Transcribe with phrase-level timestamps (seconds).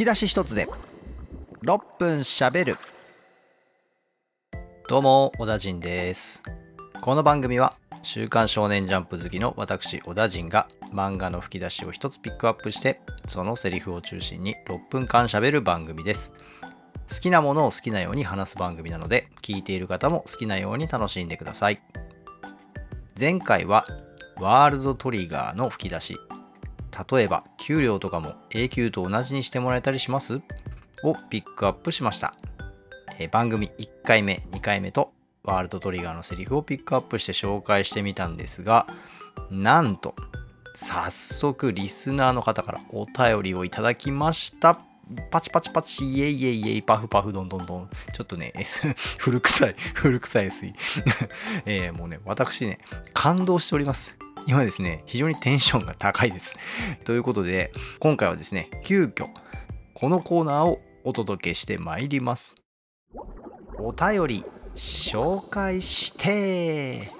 [0.00, 0.66] き出し一つで
[1.62, 2.78] 6分しゃべる。
[4.88, 6.42] どうも小田陣です。
[7.02, 16.32] この番組は週刊少年ジャンプ好きの私小田陣が漫画の吹き出しを一つピックアップしてそのセリフを中心に6分間しゃべる番組です。
[17.10, 21.82] 好きなものを好きなように話す番組なので聞いている方も好きなように楽しんでください。
[23.18, 23.84] 前回は
[24.38, 26.16] ワールドトリガーの吹き出し。
[27.10, 30.40] 例えば給料とかも永久と同じにしてもらえたりします？
[31.02, 32.34] をピックアップしました、
[33.18, 35.12] えー番組1回目2回目と
[35.42, 38.86] ワールドトリガーのセリフをピックアップして紹介してみたんですが
[39.50, 40.14] なんと
[40.74, 44.80] 早速リスナーの方からお便りをいただきました。
[45.30, 48.86] パチパチパチイエイエイエイパフパフドンドンドンちょっとね S
[49.18, 50.72] 古臭い古臭い SE
[51.66, 52.78] えもうね私ね
[53.12, 54.16] 感動しております。
[54.46, 56.56] 今ですね非常にテンションが高いです。
[57.04, 59.28] ということで今回はですね急遽
[59.94, 62.54] このコーナーをお届けしてまいります。
[63.78, 67.10] お便り紹介して。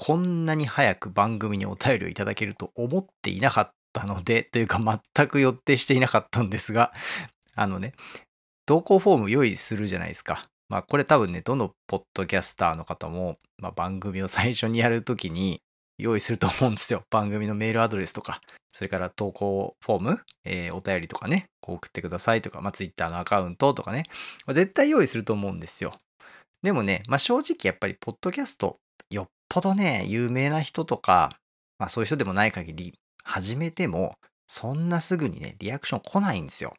[0.00, 4.80] こんなに早く番組にお便りをいただけると思っていなかったのでというか
[5.14, 6.92] 全く予定していなかったんですが
[7.54, 7.94] あのね
[8.66, 15.60] 投稿フォーム用意するじゃないですかまあこれ多分ねどのポッドキャスターの方も、まあ、番組を最初にやるときに
[15.98, 17.02] 用意すると思うんですよ。
[17.10, 24.04] 番組のメールアドレスとか、それから投稿フォーム、えーお便りとかね、こう送ってくださいとか、まあ、Twitter のアカウントとかね、
[24.46, 25.92] まあ絶対用意すると思うんですよ。
[26.62, 28.78] でもね、まあ、正直やっぱり、ポッドキャスト、
[29.10, 31.38] よっぽどね、有名な人とか、
[31.78, 32.94] まあ、そういう人でもない限り、
[33.28, 34.14] 始めても、
[34.46, 36.74] そんなすぐにね、リアクション来ないんですよ。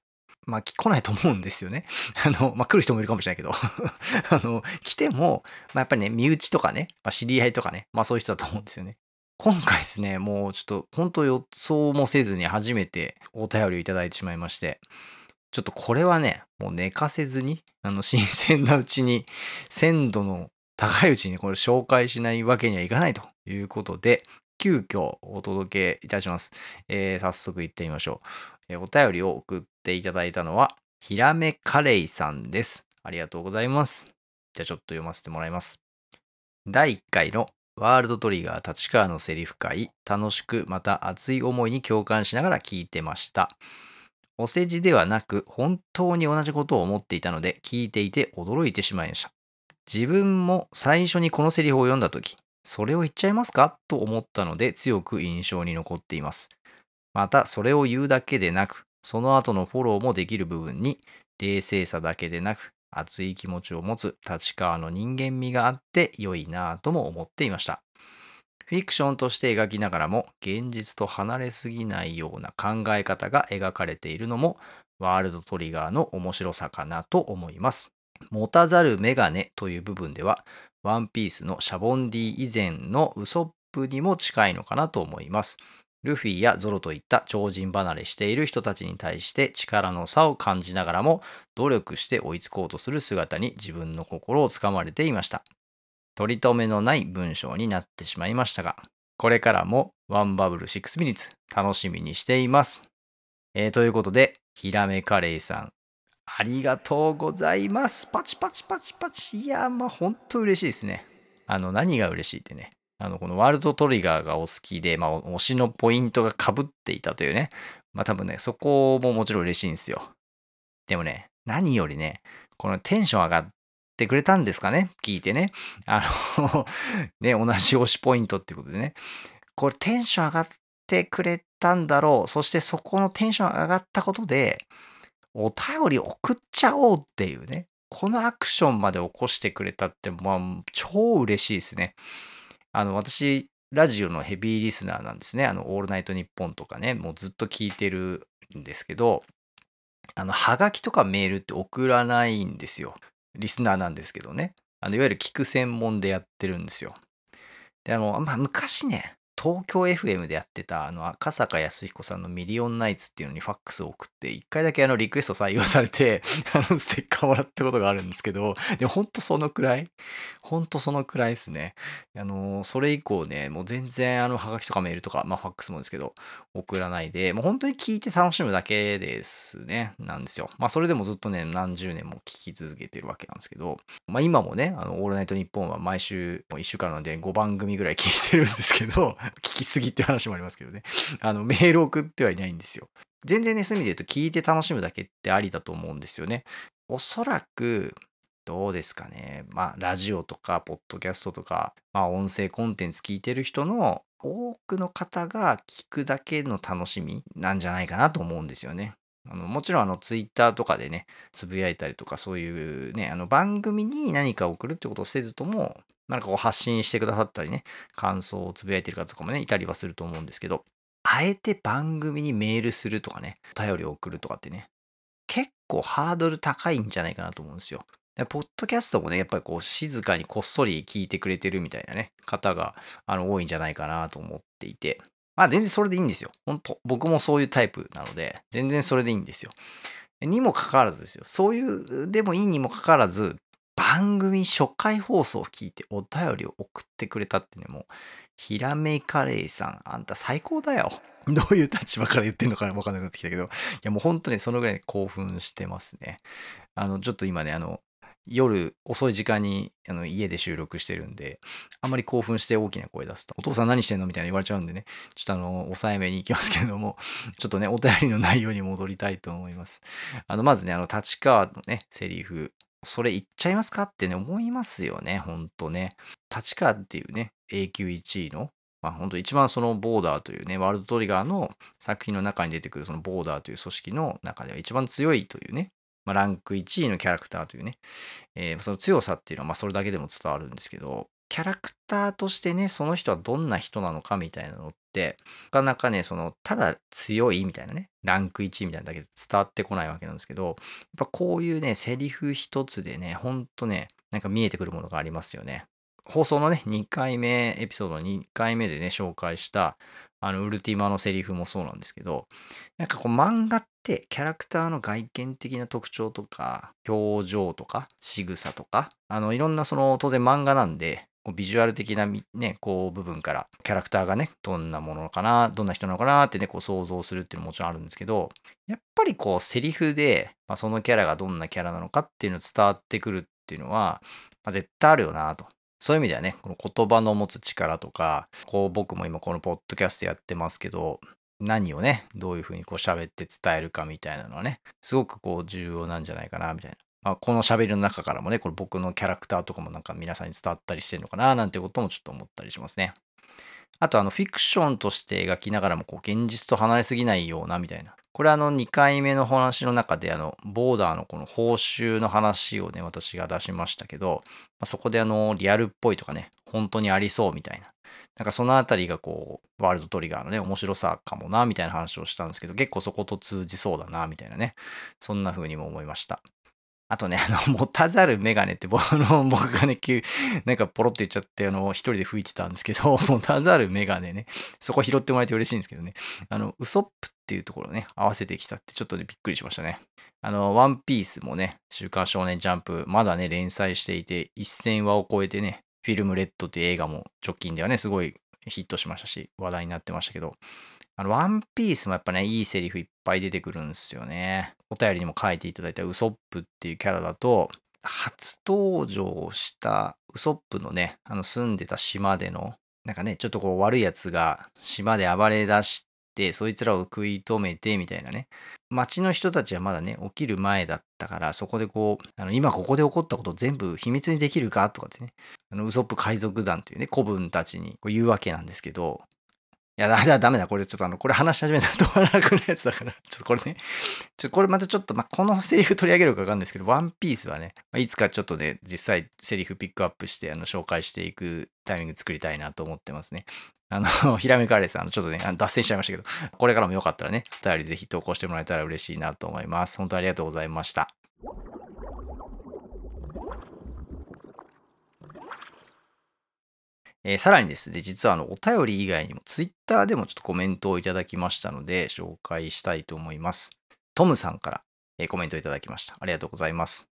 [0.47, 1.85] まあ、来ないと思うんですよね。
[2.25, 8.93] あの、まあ、来る人もいるかもしれないけど、 あの、来ても、まあ、やっぱりね、身内とかね、まあ、知り合いとかね、まあ、そういう人だと思うんですよね。
[9.37, 14.81] 今回ですね、もうちょっと本当予想もせずに初めてお便りをいただいてしまいまして、
[15.51, 19.25] ちょっとこれはね、もう寝かせずに、あの、新鮮なうちに、
[19.69, 24.23] 鮮度の高いうちにこれ紹介しないわけにはいかないということで、
[24.59, 26.51] 急遽お届けいたします。
[26.87, 28.21] えー早速行ってみましょ
[28.69, 28.73] う。
[28.73, 32.85] えーお便りを送っていただいたのは、ひらめカレイさんです。
[33.01, 34.09] ありがとうございます。
[34.53, 35.79] じゃあちょっと読ませてもらいます。
[36.67, 37.47] 第1回の
[37.77, 43.49] ワールドトリガー立川のセリフ会、楽しくまた熱い思いに共感しながら聞いてました。
[44.37, 49.31] お世辞ではなく、本当に同じことを思っていたので、聞いていて驚いてしまいました。
[49.91, 53.77] 自分も最初にこのセリフを読んだとき、それを言っちゃいますか？
[53.87, 56.49] と思ったので、強く印象に残っています。
[57.13, 60.99] また、それを言うだけでなく、その後のフォローもできる部分に、
[61.39, 67.81] 冷静さだけでなく、熱い気持ちを持つ立川の人間味があって良いなぁとも思っていました。
[68.65, 74.57] フィクションとして描きながらも現実と離れすぎないような考え方が描かれているのも
[74.99, 77.91] ワールドトリガーの面白さかなと思います。
[78.31, 80.45] 持たざるメガネという部分では
[80.83, 85.57] ワンピースのシャボンディ以前のウソップにも近いのかなと思います。
[86.03, 91.21] ルフィやゾロといった超人離れしている人たちに対して力の差を感じながらも
[91.55, 95.43] 努力して追いつこうとする姿に自分の心をつかまれていました。
[96.15, 98.77] 取り留めのない文章になってしまいましたが、
[99.17, 102.89] これからもワンバブル6ミニッツ楽しみにしています。
[103.53, 105.73] えーということで、ひらめカレイさん、
[106.37, 108.07] ありがとうございます。
[108.07, 109.37] パチパチパチパチ。
[109.39, 111.05] いや、まあ本当嬉しいですね。
[111.47, 112.71] あの、何が嬉しいってね。
[112.99, 117.49] あの、このワールドトリガーがお好きで、まあ、推しのポイントが被っていたというね。
[117.93, 120.01] まあ多分ね、そこももちろん嬉しいんですよ。
[120.87, 122.21] でもね、何よりね、
[122.57, 123.47] このテンション上がっ
[123.97, 124.91] てくれたんですかね？
[125.03, 125.51] 聞いてね。
[125.85, 126.03] あ
[126.37, 126.65] の、
[127.21, 128.93] ね、同じ推しポイントっていうことでね。
[129.55, 130.47] これテンション上がっ
[130.87, 132.29] てくれたんだろう。
[132.29, 134.65] そしてそこのテンション上がったことで、
[135.45, 137.67] お便り送っちゃおうっていうね。
[137.89, 140.39] このアクションまで起こしてくれたって、まあ、
[140.71, 141.95] 超嬉しいですね。
[142.71, 145.45] あの、私、ラジオのヘビーリスナーなんですね。
[145.45, 148.27] あの、オールナイトニッポンとかね、もうずっと聞いてる
[148.57, 149.23] んですけど、
[150.15, 152.95] あの、はがきとかメールって送らないんですよ。
[153.35, 154.53] リスナーなんですけどね。
[154.81, 156.95] あの、いわゆる聞く専門でやってるんですよ。
[157.83, 166.21] で、あの、まあ、昔ね、東京 FM でやってた、あの、赤坂康彦さんのミリオンナイツっていうのにファックスを送って、一回だけあの、リクエスト採用されて、
[166.51, 169.89] あの、ステッカーもらったことがあるんですけど、でもほんとそのくらい、
[170.41, 171.73] ほんとそのくらいですね。
[172.17, 176.15] あの、それ以降ね、もう全然、あの、はがきとかメールとか、まあ、ファックスもですけど、
[176.53, 180.49] 送らないで、もう本当に聞いて楽しむだけですね、なんですよ。
[180.57, 183.77] まあ、それでもずっとね、何十年も聞き続けてるわけなんですけど、
[184.07, 190.83] まあ、今もね、あの、オールナイトニッポンは毎週、1週間なんで5番組ぐらい聞いてるんですけど、聞きすぎって話もありますけどね、
[191.21, 192.89] あの、メール送ってはいないんですよ。
[193.25, 196.43] 全然ね、そういう意味で言うと聞いて楽しむだけってありだと思うんですよね。
[196.87, 197.95] おそらく、
[198.45, 199.45] どうですかね。
[199.49, 208.93] まあ、ラジオとか、ポッドキャストとか、まあ、音声コンテンツ聞いてる人の多くの方が聞くだけの楽しみなんじゃないかなと思うんですよね。
[209.29, 215.77] あのもちろんあのツイッターとかでね、つぶやいたりとか、そういうね、あの番組に何か送るってことをせずとも、
[216.09, 217.63] なんかこう発信してくださったりね、
[217.95, 220.65] 感想をつぶやいてる方とかもね、いたりはすると思うんですけど、
[221.03, 224.69] あえて番組にメールするとかね、お便りを送るとかってね、
[225.27, 227.85] 結構ハードル高いんじゃないかなと思うんですよ。
[228.27, 232.75] ポッドキャストもね、やっぱりこう静かにこっそり聞いてくれてるみたいなね、方が
[233.05, 234.99] あの多いんじゃないかなと思っていて、
[235.37, 236.31] まあ全然それでいいんですよ。
[236.45, 239.51] 本当僕もそういうタイプなので、全然それでいいんですよ。
[240.21, 241.23] にもかかわらずですよ。
[241.25, 243.37] そういうでもいいにもかかわらず、
[243.79, 247.85] 番組初回放送を聞いてお便りを送ってくれたってね、もう、
[248.35, 250.91] ひらめカレーさん、あんた最高だよ。
[251.27, 253.47] どういう立場から言ってんのかわかんなくなってきたけど、 い
[253.83, 256.17] やもう本当にそのぐらい興奮してますね。
[256.75, 257.79] あの、ちょっと今ね、あの、
[258.25, 261.39] 夜遅い時間にあの家で収録してるんで、
[261.79, 264.07] あんまり興奮して大きな声出すと、お父さん何してんの？
[264.07, 264.83] みたいに言われちゃうんでね、
[265.15, 266.97] ちょっとあの、抑えめに行きますけれども、
[267.39, 269.81] ちょっとね、お便りの内容に戻りたいと思います。
[270.27, 272.53] あの、まずね、あの、立川のね、セリフ、
[272.83, 273.83] それ言っちゃいますか？
[273.83, 275.95] ってね、思いますよね、ほんとね。
[276.35, 285.71] 立川っていうね、A 級1位の、まあ本当一番そのボーダーというね、ワールドトリガーの作品の中に出てくるそのボーダーという組織の中では一番強いというね、
[286.05, 287.77] まあ、ランク1位のキャラクターというね、
[288.35, 300.55] えー、その強さっていうのはまあそれだけでも伝わるんですけど、キャラクターとしてね、その人はどんな人なのかみたいなのって、なかなかね、その、ただ強いみたいなね、ランク1みたいなだけで伝わってこないわけなんですけど、やっ
[300.97, 305.65] ぱこういうね、セリフ一つでね、ほんとね、なんか見えてくるものがありますよね。
[306.05, 309.77] 放送のね、2回目、エピソードの2回目でね、紹介した、
[310.21, 312.27] あの、ウルティマのセリフもそうなんですけど、
[312.77, 328.29] なんかこう漫画ってキャラクターの外見的な特徴とか、表情とか、仕草とか、あの、いろんなその、当然漫画なんで、こうビジュアル的なね、こう部分からキャラクターがね、どんなものかな、どんな人なのかなってね、こう想像するっていうのももちろんあるんですけど、
[328.67, 334.01] やっぱりこうセリフで、まあ、そのキャラがどんなキャラなのかっていうの伝わってくるっていうのは、
[334.43, 335.45] まあ、絶対あるよなと。
[335.79, 340.99] そういう意味ではね、この言葉の持つ力とか、こう僕も今このポッドキャストやってますけど、
[341.39, 346.77] 何をね、どういうふうにこう喋って伝えるかみたいなのはね、すごくこう重要なんじゃないかな、みたいな。
[347.01, 352.93] まあ、この喋りの中からもね、これ僕のキャラクターとかもなんか皆さんに伝わったりしてるのかな、なんてこともちょっと思ったりしますね。
[353.79, 357.95] あと、あの、フィクションとして描きながらも、こう、現実と離れすぎないような、みたいな。
[358.19, 364.31] これあの2回目の話の中であのボーダーのこの報酬の話をね私が出しましたけど、ま
[364.63, 367.71] あ、そこであのリアルっぽいとかね本当にありそうみたいな
[368.17, 374.55] なんかそのあたりがこうワールドトリガーのね面白さかもなみたいな話をしたんですけど結構そこと通じそうだなみたいなね
[374.99, 376.21] そんな風にも思いました
[376.89, 380.01] あとね、あの、 持たざるメガネって僕 の、僕がね、急、
[380.45, 384.25] なんかポロって言っちゃって、あの、一人で吹いてたんですけど、 持たざるメガネね、
[384.59, 385.93] そこ拾ってもらえて嬉しいんですけどね、
[386.29, 389.79] あの、ウソップっていうところね、合わせてきたってちょっとね、びっくりしましたね。
[390.21, 398.15] あの、ワンピースもね、週刊少年ジャンプ、まだね、連載していて、1000話を超えてね、フィルムレッドっていう映画も直近ではね、すごい
[398.49, 400.35] ヒットしましたし、話題になってましたけど、
[400.95, 404.53] あの、ワンピースもやっぱね、いいセリフいっぱい出てくるんですよね。
[404.69, 407.49] お便りにも書いていただいたウソップっていうキャラだと、
[407.83, 415.85] 初登場したウソップのね、あの住んでた島での、なんかね、ちょっとこう悪いやつが島で暴れ出し
[416.19, 418.27] て、そいつらを食い止めてみたいなね。
[418.69, 425.13] 町の人たちはまだね、起きる前だったから、そこでこう、あの今ここで起こったことを全部秘密にできるかとかってね、
[425.49, 429.01] あのウソップ海賊団っていうね、古文たちにこう言うわけなんですけど、
[429.77, 430.47] いや、だ、 だ、ダメだ。
[430.47, 433.55] これちょっとあの、これ話し始めたら止まらなくなるやつだから、 ちょっとこれね、
[434.17, 443.25] ちょ、これまたちょっと、まあ、このセリフ取り上げるかわかんないですけど、ワンピースはね、まあ、いつかちょっとね、実際セリフピックアップして、あの、紹介していくタイミング作りたいなと思ってますね。
[443.69, 449.77] あの、 ひらめかれさん、あの、ちょっとね、脱線しちゃいましたけど、これからもよかったらね、お便りぜひ投稿してもらえたら嬉しいなと思います。
[449.77, 450.89] 本当ありがとうございました。
[457.03, 463.51] えー、さらにですね、実はあのお便り以外にも Twitter でもちょっとコメントをいただきましたので紹介したいと思います。
[463.95, 464.61] トムさんから、
[464.97, 465.95] えー、コメントいただきました。
[465.99, 466.89] ありがとうございます。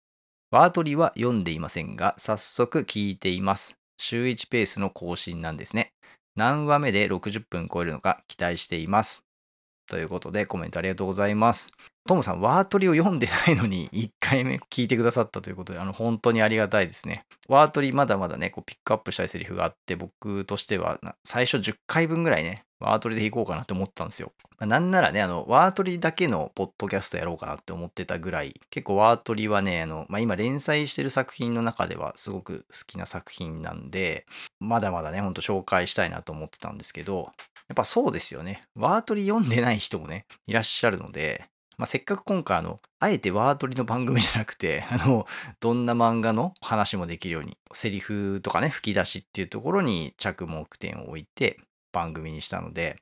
[0.49, 3.77] ワートリは読んでいませんが、早速聞いています。
[3.97, 5.93] 週1ペースの更新なんですね。
[6.35, 9.23] 何話目で60分超えるのか期待しています。
[9.87, 11.69] ということでコメントありがとうございます。
[12.07, 17.25] トムさん、ワートリを読んでないのに1回目聞いてくださったということで、あの本当にありがたいですね。
[17.47, 24.31] ワートリまだまだね、こうピックアップしたいセリフがあって、僕としては最初10回分ぐらいね、ワートリで行こうかなって思ったんですよ。
[24.59, 34.25] まあ、なんならね、あの、ワートリだけのポッドキャストやろうかなって思ってたぐらい、結構ワートリはね、あの、まあ、今連載してる作品の中ではすごく好きな作品なんで、
[34.59, 37.31] まだまだね、ほんと紹介したいなと思ってたんですけど、
[37.69, 38.63] やっぱそうですよね。
[38.75, 41.45] ワートリ読んでない人もね、いらっしゃるので、
[41.77, 45.25] まあ、せっかく今回あの、あえてワートリの番組じゃなくて、あの、
[45.59, 51.59] どんな漫画の話もできるように、セリフとかね、吹き出しっていうところに着目点を置いて
[51.91, 52.97] 番組にしたので、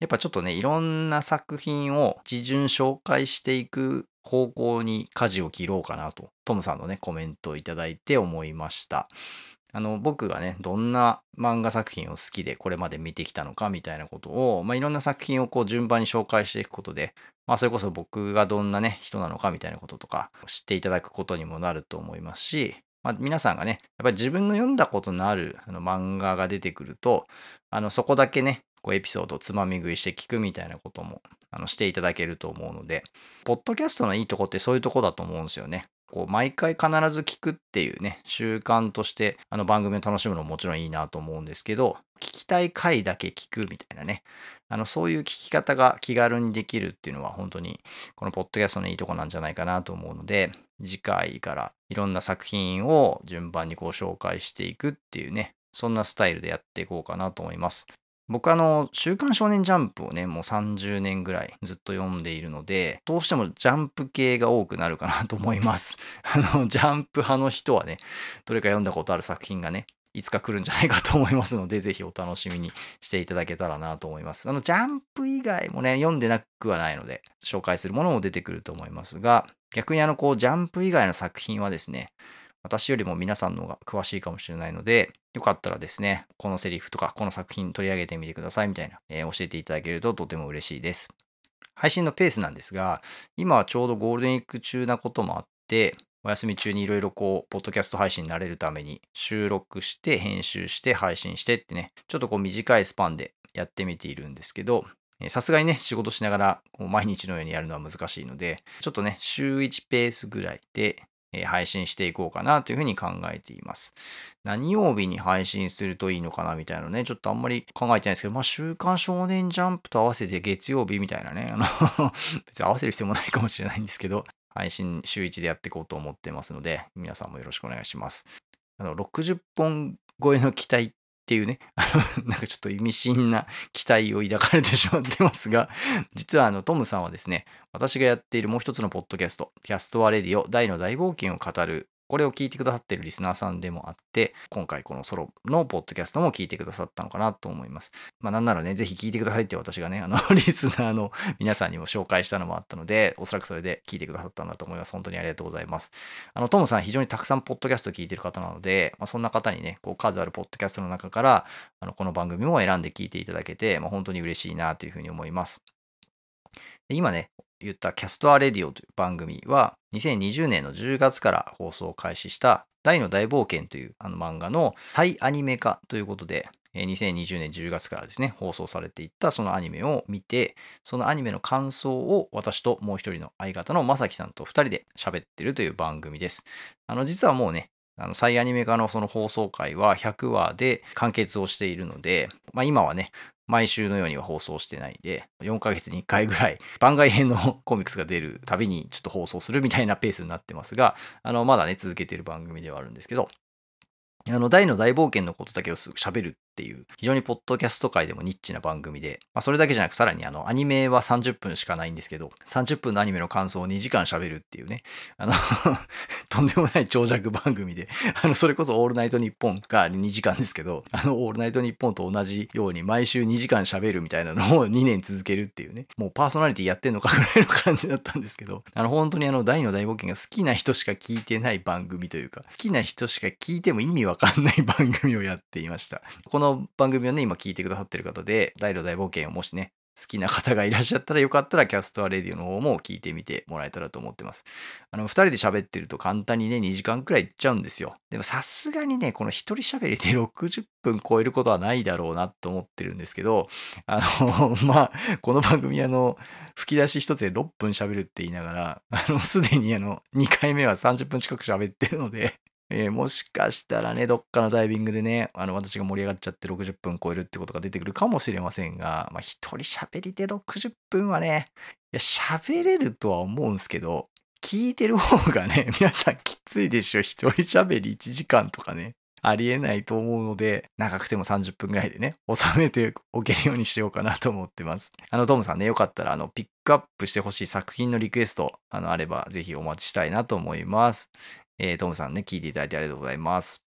[0.00, 9.08] やっぱちょっとね、いろんな作品を一巡紹介していく方向に舵を切ろうかなと、トムさんのね、コメントをいただいて思いました。
[9.72, 17.12] あの、僕がね、どんな漫画作品を好きでこれまで見てきたのかみたいなことを、まあ、いろんな作品をこう順番に紹介していくことで、
[17.46, 27.26] まあ、それこそ僕がどんなね、人なのかみたいなこととか知っていただくことにもなると思いますし、まあ、皆さんがね、やっぱり自分の読んだことのあるあの漫画が出てくると、
[27.70, 33.04] あのそこだけね、こうエピソードをつまみ食いして聞くみたいなこともあのしていただけると思うので、
[33.44, 35.84] ポッドキャストのいいとこってそういうとこだと思うんですよね。
[36.10, 44.22] こう毎回必ず聞くっていうね、習慣としてあの番組を楽しむのももちろんいいなと思うんですけど、聞きたい回だけ聞くみたいなね、
[44.68, 47.80] あのそういう聞き方が気軽にできるっていうのは本当に
[48.16, 50.52] このポッドキャストのいいとこなんじゃないかなと思うので、
[50.82, 57.86] 次回からいろんな作品を順番にこう紹介していくっていうね、そんなスタイルでやっていこうかなと思います。
[58.26, 65.98] 僕あの、週刊少年ジャンプをね、もう30年ぐらいずっと読んでいるので、どうしてもジャンプ系が多くなるかなと思います。
[66.22, 67.98] あの、ジャンプ派の人はね、
[68.46, 74.48] どれか読んだことある作品がね、いつか来るんじゃないかと思いますので、ぜひお楽しみにしていただけたらなと思います。
[74.48, 82.12] あの、ジャンプ以外もね、読んでなくはないので、紹介するものも出てくると思いますが、逆にあの、こう、ジャンプ以外の作品はですね、
[82.62, 91.08] 私よりも皆さんの方が詳しいかもしれないので、よかったらですね、このセリフとかこの作品取り上げてみてくださいみたいな、えー、教えていただけるととても嬉しいです。
[91.74, 93.02] 配信のペースなんですが、
[93.36, 104.86] 今はちょうどゴールデンウィーク中なこともあって、お休み中にいろいろこう、ポッドキャスト配信になれるために収録して、編集して、配信してってね、ちょっとこう短いスパンでやってみているんですけど、
[105.28, 111.02] さすがにね、仕事しながら毎日のようにやるのは難しいので、ちょっとね、週1ペースぐらいで
[111.44, 113.92] 配信していこうかなというふうに考えています。
[114.44, 122.12] 何曜日に配信するといいのかなみたいなのね、ちょっとあんまり考えてないですけど、まあ、週刊少年ジャンプと合わせて月曜日みたいなね、あの
[122.46, 128.24] 別に合わせる必要もないかもしれないんですけど、配信週1でやっていこうと思ってますので、皆さんもよろしくお願いします。
[128.78, 130.92] あの、60本超えの期待っ
[131.26, 131.86] ていうね、 あ
[132.18, 135.68] の、なんかちょっと意味深な期待を抱かれてしまってますが、
[136.14, 147.92] 実はあの、トムさんはですね、私がやっているもう一つのポッドキャスト、キャストアレディオ大の大冒険を語るこれを聞いてくださっているリスナーさんでもあって、今回このソロのポッドキャストも聞いてくださったのかなと思います。
[148.20, 154.92] まあなんならね、ぜひ聞いてくださいって私がね、あの、 リスナーの 皆さんにも紹介したのもあったので、おそらくそれで聞いてくださったんだと思います。
[154.92, 155.90] 本当にありがとうございます。
[156.34, 161.46] あの、トムさん非常にたくさんポッドキャストを聞いてる方なので、まあ、そんな方にね、こう数あるポッドキャストの中から、
[161.80, 165.62] あの、この番組も選んで聞いていただけて、まあ、本当に嬉しいなというふうに思います。
[166.88, 167.30] 今ね、
[167.64, 186.44] 言ったキャストアレディオという番組は2020年の10月から放送を開始したダイの大冒険というあの漫画の再アニメ化ということで、2020年10月からですね、放送されていったそのアニメを見て、そのアニメの感想を私ともう一人の相方のまさきさんと2人で喋ってるという番組です。
[186.86, 193.12] あの、実はもうね、あの再アニメ化のその放送回は100話で完結をしているので、まあ、今はね、
[193.46, 203.28] 毎週のようには放送してないで、4ヶ月に1回ぐらい番外編のコミックスが出るたびにちょっと放送するみたいなペースになってますが、あの、まだね、続けている番組ではあるんですけど、
[204.26, 214.84] あの、大の大冒険のことだけを喋るっていう、非常にポッドキャスト界でもニッチな番組で、まあ、それだけじゃなく、さらにあの、アニメは30分しかないんですけど、30分のアニメの感想を2時間喋るっていうね、
[215.16, 215.32] あの
[216.30, 217.88] とんでもない長尺番組で、
[218.22, 236.02] あの、それこそオールナイトニッポンが2時間ですけど、あの、オールナイトニッポンと同じように毎週2時間喋るみたいなのを 2年続けるっていうね、もうパーソナリティやってんのかぐらいの感じだったんですけど、あの、本当にあの、ダイの大冒険が好きな人しか聞いてない番組というか、好きな人しか聞いても意味わかんない番組をやっていました。
[236.24, 244.44] このの番組をね、今聞いてくださってる方で、ダイの大冒険をもしね、好きな方がいらっしゃったらよかったらキャストアレディオの方も聞いてみてもらえたらと思ってます。
[244.90, 247.96] あの、二人で喋ってると簡単にね、2時間くらいいっちゃうんですよ。
[248.10, 253.48] でもさすがにね、この一人喋りで 60分超えることはないだろうなと思ってるんですけど、
[253.86, 256.18] あの、 まあ、この番組あの、
[256.56, 262.34] 吹き出し一つで6分喋るって言いながら、あの、すでにあの、2回目は30分近く喋ってるので
[262.76, 271.46] えー、もしかしたらね、どっかのタイミングでね、あの、私が盛り上がっちゃって60分超えるってことが出てくるかもしれませんが、まあ、一人喋りで60分はね、
[271.92, 274.08] いや、喋れるとは思うんですけど、
[274.42, 277.00] 聞いてる方がね、 皆さんきついでしょ。
[277.00, 278.96] 一人喋り1時間とかね。
[279.22, 284.92] ありえないと思うので、長くても30分ぐらいでね、収めておけるようにしようかなと思ってます。
[285.08, 291.10] あの、トムさんね、よかったら、あの、ピックアップしてほしい作品のリクエスト、あの、あれば、ぜひお待ちしたいなと思います。
[291.58, 293.62] えー、トムさんね、聞いていただいてありがとうございます。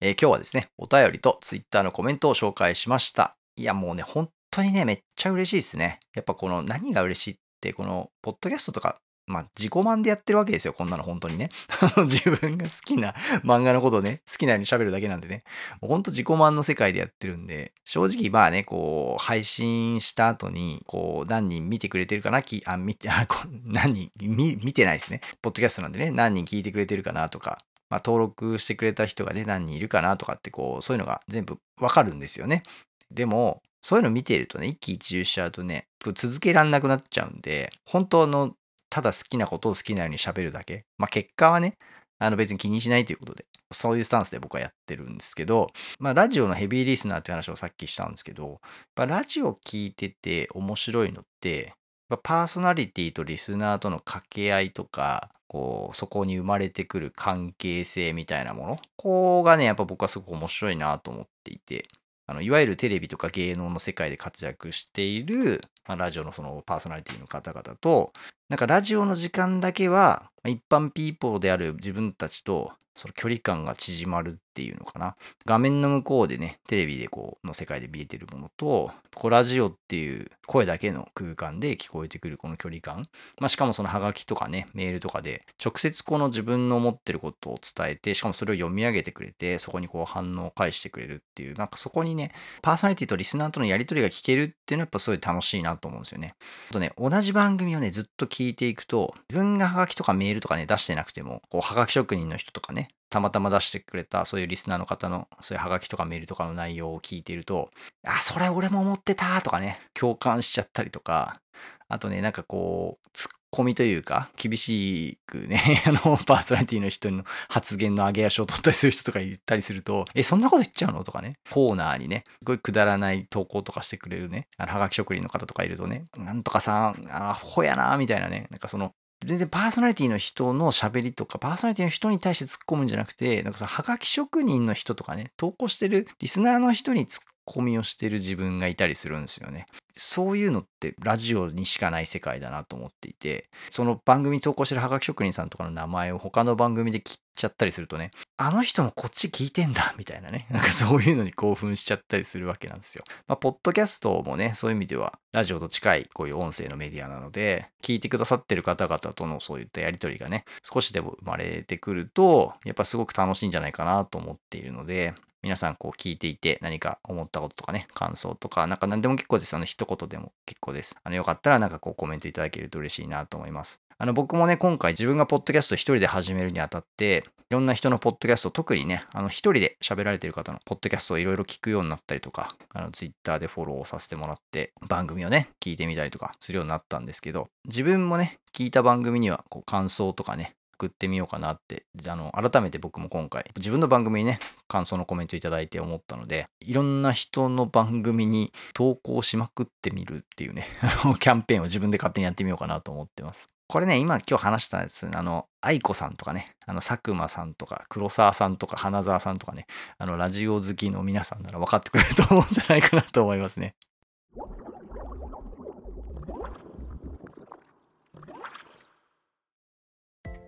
[0.00, 3.36] えー、今日はですね、お便りとツイッターのコメントを紹介しました。
[3.56, 6.00] いや、もうね、本当にね、めっちゃ嬉しいですね。
[6.14, 11.50] やっぱこの何が嬉しいって、この、ポッドキャストとかまあ、自己満でやってるわけですよ、こんなの本当にね。
[12.06, 13.12] 自分が好きな
[13.44, 15.44] 漫画のことをね、好きなように喋るだけなんでね。
[15.80, 25.20] もう本当自己満の世界でやってるんで、正直まあね、こう、配信した後に、こう、何人見てくれてるかな、きあ、見て、あ、こ何人見、見てないですね。
[25.40, 32.62] ポッドキャストなんでね、何人聞いてくれてるかなとか、まあ、登録してくれた人がね、何人いるかなとかって、こう、そういうのが全部わかるんですよね。
[33.10, 38.54] でも、そういうの見てるとね、一喜一憂しちゃうとね、続けらんなくなっちゃうんで、本当の
[38.92, 40.84] ただ好きなことを好きなように喋るだけ。
[40.98, 41.78] まあ結果はね、
[42.18, 45.68] あの別に気にしないということで、そういうスタンスで僕はやってるんですけど、
[45.98, 48.60] まあラジオのヘビーリスナーって話をさっきしたんですけど、
[48.94, 51.74] まラジオ聞いてて面白いのって
[52.12, 61.88] ま、パーソナリティとリスナーとの掛け合いとか、こう、そこに生まれてくる関係性みたいなもの、ここがね、やっぱ僕はすごく面白いなと思っていて、
[62.26, 68.12] あのいわゆるテレビとか芸能の世界で活躍している、まあ、ラジオのそのパーソナリティの方々と、
[68.48, 75.16] なんかラジオの時間だけは、一般ピーポーである自分たちとその距離感が縮まるっていうのかな。
[75.46, 83.08] 画面の向こうでね、テレビでこう、の世界で見えてるものと、こうラジオっていう声だけの空間で聞こえてくるこの距離感。
[83.40, 96.34] まあ、しかもそのハガキとかね、メールとかで、直接この自分の思ってることを伝えて、しかもそれを読み上げてくれて、そこにこう反応を返してくれるっていう、なんかそこにね、パーソナリティとリスナーとのやりとりが聞けるっていうのはやっぱすごい楽しいなと思うんですよね。
[96.70, 107.70] あとね、同じ番組をね、ずっと聞いていくと、自分がハガキとかメールとかね、出してなくても、こう、ハガキ職人の人とかね、たまたま出してくれた、そういうリスナーの方の、そういうハガキとかメールとかの内容を聞いていると、
[108.04, 111.40] あ、それ俺も思ってたとかね、共感しちゃったりとか、
[111.88, 121.04] あとね、なんかこう、ツッコミというか、厳しくね、 あの、パーソナリティの人の発言の上げ足を取ったりする人とか言ったりすると、え、そんなこと言っちゃうの？
[121.04, 139.66] とかね、コーナーにね、すごいくだらない投稿とかしてくれるね、あの、はがき職人の方とかいるとね、なんとかさん、あ、ほやな、みたいなね、なんかその、全然パーソナリティの人の喋りとか、パーソナリティの人に対して突っ込むんじゃなくて、なんかさ、はがき職人の人とかね、投稿してるリスナーの人に突っ込みをしてる自分がいたりするんですよね。
[139.94, 153.04] そういうのってラジオにしかない世界だなと思っていて、その番組投稿してるはがき職人さんとかの名前を他の番組で切っちゃったりするとね、あの人もこっち聞いてんだみたいなね、 なんかそういうのに興奮しちゃったりするわけなんですよ。
[153.26, 169.54] まあ、ポッドキャストもね、そういう意味ではラジオと近いこういう音声のメディアなので、聞いてくださってる方々とのそういったやりとりがね、少しでも生まれてくると、やっぱすごく楽しいんじゃないかなと思っているので、皆さんこう聞いていて何か思ったこととかね、感想とか、なんか何でも結構です。
[169.54, 170.96] あの、一言でも結構です。
[171.02, 173.80] あの、よかったらなんかこうコメントいただけると嬉しいなと思います。
[173.98, 200.66] あの、僕もね、今回自分がポッドキャスト一人で始めるにあたって、いろんな人のポッドキャスト、特にね、あの、一人で喋られてる方のポッドキャストをいろいろ聞くようになったりとか、あの、ツイッターでフォローさせてもらって、番組をね、聞いてみたりとかするようになったんですけど、自分もね、聞いた番組には、こう、感想とかね、送ってみようかなって、あの、改めて僕も今回、自分の番組にね、感想のコメントいただいて思ったので、いろんな人の番組に投稿しまくってみるっていうね、
[201.20, 203.48] キャンペーンを自分で勝手にやってみようかなと思ってます。
[203.68, 209.66] これね、今今日話したやつ、あの、愛子さんとかね、あの、佐久間さんとか、黒沢さんとか、花沢さんとかね、
[209.98, 213.76] あの、ラジオ好きの皆さんなら分かってくれると思うんじゃないかなと思いますね。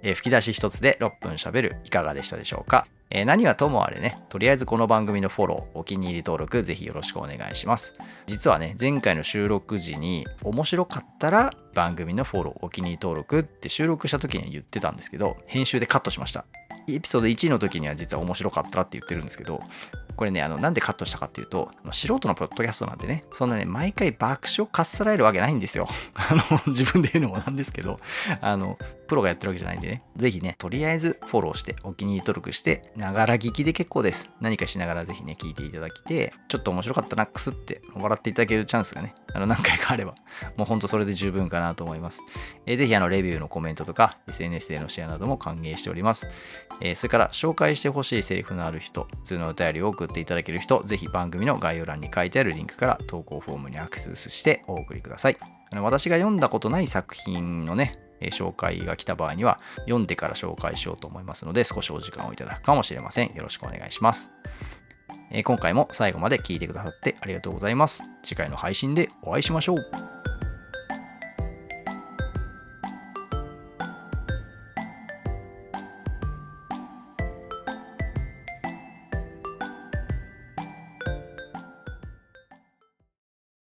[0.06, 7.94] え、吹き出し一つで6分喋るいかがでしたでしょうか、え、何はともあれね、とりあえずこの番組のフォロー、お気に入り登録、ぜひよろしくお願いします。
[8.26, 16.44] 実はね、前回の収録時に面白かったら番組のフォロー、お気に入り登録って収録した時に言ってたんですけど、編集でカットしました。
[16.86, 19.62] エピソード1の時には実は面白かったらって言ってるんですけど、
[20.16, 25.88] これね、あの、なんでカットしたかっていうと、素人のポッドキャストなんでね、そんなね、毎回爆笑かっさらえるわけないんですよ。
[26.14, 28.00] あの、自分で言うのもなんですけど、
[28.40, 30.02] あの、プロがやってるわけじゃないんでね。
[30.16, 34.30] ぜひね、とりあえずフォローして、お気に入り登録して、ながら聞きで結構です。
[34.40, 40.14] 何かしながらぜひね、聞いていただきて、ちょっと面白かったな、くすって笑っていただけるチャンスがね、あの何回かあれば、
[40.56, 42.22] もうほんとそれで十分かなと思います。
[42.66, 46.26] えー、ぜひあの、レビューのコメントとか、SNS でのシェアなども歓迎しております。
[46.80, 55.36] えー、それから、紹介してほしいセリフのある人、普通のお便りを送っていただける人、ぜひ番組の概要欄に書いてあるリンクから投稿フォームにアクセスしてお送りください。
[55.72, 63.35] 私が読んだことない作品のね、え紹介が来た場合には読んでから紹介しようと思いますので少しお時間をいただくかもしれません。
[63.35, 64.31] よろしくお願いします。
[65.31, 68.03] え今回も最後まで聞いてくださってありがとうございます。
[68.22, 70.13] 次回の配信でお会いしましょう。